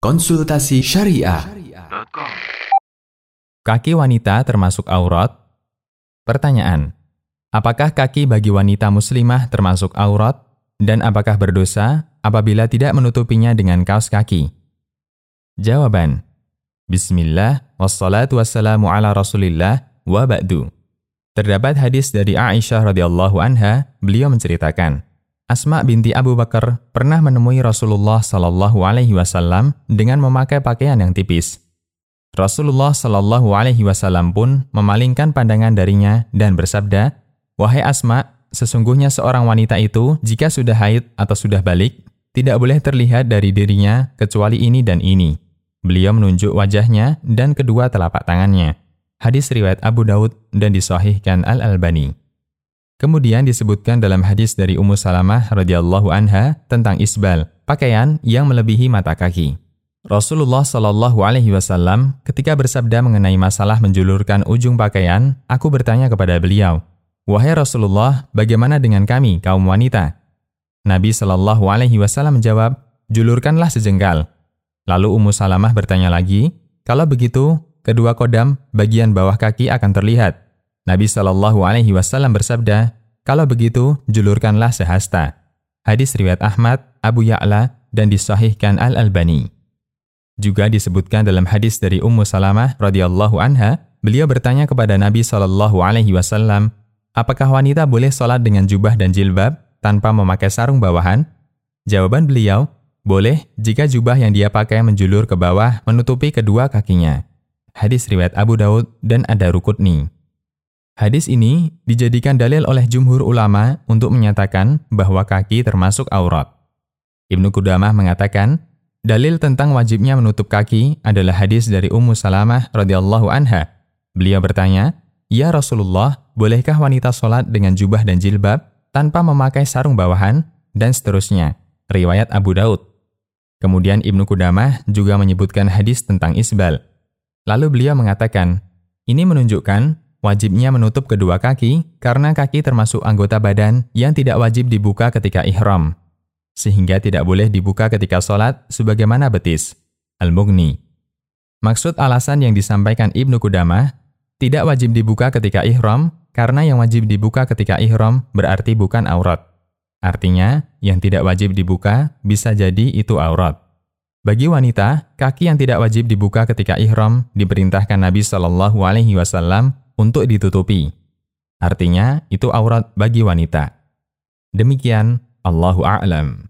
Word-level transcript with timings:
Konsultasi 0.00 0.80
Syariah. 0.80 1.44
Kaki 3.60 3.92
wanita 3.92 4.40
termasuk 4.48 4.88
aurat? 4.88 5.28
Pertanyaan. 6.24 6.96
Apakah 7.52 7.92
kaki 7.92 8.24
bagi 8.24 8.48
wanita 8.48 8.88
muslimah 8.88 9.52
termasuk 9.52 9.92
aurat? 9.92 10.40
Dan 10.80 11.04
apakah 11.04 11.36
berdosa 11.36 12.08
apabila 12.24 12.64
tidak 12.64 12.96
menutupinya 12.96 13.52
dengan 13.52 13.84
kaos 13.84 14.08
kaki? 14.08 14.48
Jawaban. 15.60 16.24
Bismillah, 16.88 17.76
wassalatu 17.76 18.40
wassalamu 18.40 18.88
ala 18.88 19.12
rasulillah, 19.12 19.84
wa 20.08 20.24
ba'du. 20.24 20.72
Terdapat 21.36 21.76
hadis 21.76 22.08
dari 22.08 22.40
Aisyah 22.40 22.88
radhiyallahu 22.88 23.36
anha, 23.36 23.92
beliau 24.00 24.32
menceritakan, 24.32 25.04
Asma 25.50 25.82
binti 25.82 26.14
Abu 26.14 26.38
Bakar 26.38 26.78
pernah 26.94 27.18
menemui 27.18 27.58
Rasulullah 27.58 28.22
Shallallahu 28.22 28.86
Alaihi 28.86 29.10
Wasallam 29.18 29.74
dengan 29.90 30.22
memakai 30.22 30.62
pakaian 30.62 30.94
yang 31.02 31.10
tipis. 31.10 31.58
Rasulullah 32.38 32.94
Shallallahu 32.94 33.50
Alaihi 33.50 33.82
Wasallam 33.82 34.30
pun 34.30 34.70
memalingkan 34.70 35.34
pandangan 35.34 35.74
darinya 35.74 36.30
dan 36.30 36.54
bersabda, 36.54 37.18
"Wahai 37.58 37.82
Asma, 37.82 38.30
sesungguhnya 38.54 39.10
seorang 39.10 39.42
wanita 39.42 39.74
itu 39.82 40.22
jika 40.22 40.54
sudah 40.54 40.78
haid 40.78 41.10
atau 41.18 41.34
sudah 41.34 41.66
balik, 41.66 41.98
tidak 42.30 42.54
boleh 42.62 42.78
terlihat 42.78 43.26
dari 43.26 43.50
dirinya 43.50 44.14
kecuali 44.14 44.62
ini 44.62 44.86
dan 44.86 45.02
ini." 45.02 45.34
Beliau 45.82 46.14
menunjuk 46.14 46.54
wajahnya 46.54 47.18
dan 47.26 47.58
kedua 47.58 47.90
telapak 47.90 48.22
tangannya. 48.22 48.78
Hadis 49.18 49.50
riwayat 49.50 49.82
Abu 49.82 50.06
Daud 50.06 50.30
dan 50.54 50.70
disahihkan 50.78 51.42
Al-Albani. 51.42 52.14
Kemudian 53.00 53.48
disebutkan 53.48 53.96
dalam 53.96 54.20
hadis 54.20 54.52
dari 54.52 54.76
Ummu 54.76 54.92
Salamah 54.92 55.48
radhiyallahu 55.48 56.12
anha 56.12 56.60
tentang 56.68 57.00
isbal, 57.00 57.48
pakaian 57.64 58.20
yang 58.20 58.44
melebihi 58.44 58.92
mata 58.92 59.16
kaki. 59.16 59.56
Rasulullah 60.04 60.60
Shallallahu 60.60 61.24
alaihi 61.24 61.48
wasallam 61.48 62.20
ketika 62.28 62.52
bersabda 62.52 63.00
mengenai 63.00 63.40
masalah 63.40 63.80
menjulurkan 63.80 64.44
ujung 64.44 64.76
pakaian, 64.76 65.40
aku 65.48 65.72
bertanya 65.72 66.12
kepada 66.12 66.36
beliau, 66.36 66.84
"Wahai 67.24 67.56
Rasulullah, 67.56 68.28
bagaimana 68.36 68.76
dengan 68.76 69.08
kami 69.08 69.40
kaum 69.40 69.64
wanita?" 69.64 70.20
Nabi 70.84 71.16
Shallallahu 71.16 71.72
alaihi 71.72 71.96
wasallam 71.96 72.36
menjawab, 72.36 72.84
"Julurkanlah 73.08 73.72
sejengkal." 73.72 74.28
Lalu 74.84 75.08
Ummu 75.08 75.32
Salamah 75.32 75.72
bertanya 75.72 76.12
lagi, 76.12 76.52
"Kalau 76.84 77.08
begitu, 77.08 77.64
kedua 77.80 78.12
kodam 78.12 78.60
bagian 78.76 79.16
bawah 79.16 79.40
kaki 79.40 79.72
akan 79.72 79.96
terlihat." 79.96 80.50
Nabi 80.88 81.06
Shallallahu 81.06 81.60
Alaihi 81.62 81.92
Wasallam 81.92 82.32
bersabda, 82.32 82.96
kalau 83.30 83.46
begitu 83.46 83.94
julurkanlah 84.10 84.74
sehasta. 84.74 85.38
Hadis 85.86 86.18
riwayat 86.18 86.42
Ahmad, 86.42 86.82
Abu 86.98 87.22
Ya'la, 87.22 87.78
dan 87.94 88.10
disahihkan 88.10 88.82
Al 88.82 88.98
Albani. 88.98 89.54
Juga 90.34 90.66
disebutkan 90.66 91.22
dalam 91.22 91.46
hadis 91.46 91.78
dari 91.78 92.02
Ummu 92.02 92.26
Salamah 92.26 92.74
radhiyallahu 92.82 93.38
anha, 93.38 93.86
beliau 94.02 94.26
bertanya 94.26 94.66
kepada 94.66 94.98
Nabi 94.98 95.22
Shallallahu 95.22 95.78
Alaihi 95.78 96.10
Wasallam, 96.10 96.74
apakah 97.14 97.54
wanita 97.54 97.86
boleh 97.86 98.10
sholat 98.10 98.42
dengan 98.42 98.66
jubah 98.66 98.98
dan 98.98 99.14
jilbab 99.14 99.62
tanpa 99.78 100.10
memakai 100.10 100.50
sarung 100.50 100.82
bawahan? 100.82 101.22
Jawaban 101.86 102.26
beliau, 102.26 102.66
boleh 103.06 103.46
jika 103.54 103.86
jubah 103.86 104.18
yang 104.18 104.34
dia 104.34 104.50
pakai 104.50 104.82
menjulur 104.82 105.30
ke 105.30 105.38
bawah 105.38 105.78
menutupi 105.86 106.34
kedua 106.34 106.66
kakinya. 106.66 107.22
Hadis 107.78 108.10
riwayat 108.10 108.34
Abu 108.34 108.58
Daud 108.58 108.90
dan 109.06 109.22
ada 109.30 109.54
rukutni. 109.54 110.10
Hadis 111.00 111.32
ini 111.32 111.72
dijadikan 111.88 112.36
dalil 112.36 112.68
oleh 112.68 112.84
jumhur 112.84 113.24
ulama 113.24 113.80
untuk 113.88 114.12
menyatakan 114.12 114.84
bahwa 114.92 115.24
kaki 115.24 115.64
termasuk 115.64 116.04
aurat. 116.12 116.52
Ibnu 117.32 117.48
Qudamah 117.48 117.96
mengatakan, 117.96 118.60
dalil 119.00 119.40
tentang 119.40 119.72
wajibnya 119.72 120.20
menutup 120.20 120.52
kaki 120.52 121.00
adalah 121.00 121.40
hadis 121.40 121.72
dari 121.72 121.88
Ummu 121.88 122.12
Salamah 122.12 122.68
radhiyallahu 122.76 123.32
anha. 123.32 123.72
Beliau 124.12 124.44
bertanya, 124.44 124.92
"Ya 125.32 125.48
Rasulullah, 125.48 126.20
bolehkah 126.36 126.76
wanita 126.76 127.16
sholat 127.16 127.48
dengan 127.48 127.80
jubah 127.80 128.04
dan 128.04 128.20
jilbab 128.20 128.60
tanpa 128.92 129.24
memakai 129.24 129.64
sarung 129.64 129.96
bawahan?" 129.96 130.44
dan 130.76 130.92
seterusnya. 130.92 131.56
Riwayat 131.88 132.28
Abu 132.28 132.52
Daud. 132.52 132.84
Kemudian 133.56 134.04
Ibnu 134.04 134.28
Qudamah 134.28 134.84
juga 134.84 135.16
menyebutkan 135.16 135.72
hadis 135.72 136.04
tentang 136.04 136.36
isbal. 136.36 136.84
Lalu 137.48 137.72
beliau 137.72 137.96
mengatakan, 137.96 138.60
ini 139.08 139.24
menunjukkan 139.24 140.09
Wajibnya 140.20 140.68
menutup 140.68 141.08
kedua 141.08 141.40
kaki 141.40 141.96
karena 141.96 142.36
kaki 142.36 142.60
termasuk 142.60 143.00
anggota 143.00 143.40
badan 143.40 143.88
yang 143.96 144.12
tidak 144.12 144.36
wajib 144.36 144.68
dibuka 144.68 145.08
ketika 145.08 145.48
ihram, 145.48 145.96
sehingga 146.52 147.00
tidak 147.00 147.24
boleh 147.24 147.48
dibuka 147.48 147.88
ketika 147.88 148.20
sholat 148.20 148.60
sebagaimana 148.68 149.32
betis. 149.32 149.80
Al-Mughni 150.20 150.76
Maksud 151.64 151.96
alasan 151.96 152.44
yang 152.44 152.52
disampaikan 152.52 153.08
Ibnu 153.16 153.40
Qudamah, 153.40 153.96
tidak 154.36 154.68
wajib 154.68 154.92
dibuka 154.92 155.32
ketika 155.32 155.64
ihram 155.64 156.12
karena 156.36 156.68
yang 156.68 156.80
wajib 156.80 157.08
dibuka 157.08 157.48
ketika 157.48 157.80
ihram 157.80 158.28
berarti 158.36 158.76
bukan 158.76 159.08
aurat. 159.08 159.40
Artinya, 160.04 160.68
yang 160.84 161.00
tidak 161.00 161.24
wajib 161.24 161.56
dibuka 161.56 162.12
bisa 162.20 162.52
jadi 162.52 162.92
itu 162.92 163.16
aurat. 163.20 163.60
Bagi 164.20 164.52
wanita, 164.52 165.16
kaki 165.16 165.48
yang 165.48 165.56
tidak 165.56 165.80
wajib 165.80 166.04
dibuka 166.04 166.44
ketika 166.44 166.76
ihram 166.76 167.24
diperintahkan 167.32 167.96
Nabi 167.96 168.20
Shallallahu 168.20 168.84
Alaihi 168.84 169.16
Wasallam 169.16 169.79
untuk 170.00 170.24
ditutupi. 170.24 170.88
Artinya, 171.60 172.24
itu 172.32 172.48
aurat 172.48 172.88
bagi 172.96 173.20
wanita. 173.20 173.76
Demikian, 174.56 175.20
Allahu 175.44 175.84
a'lam. 175.84 176.49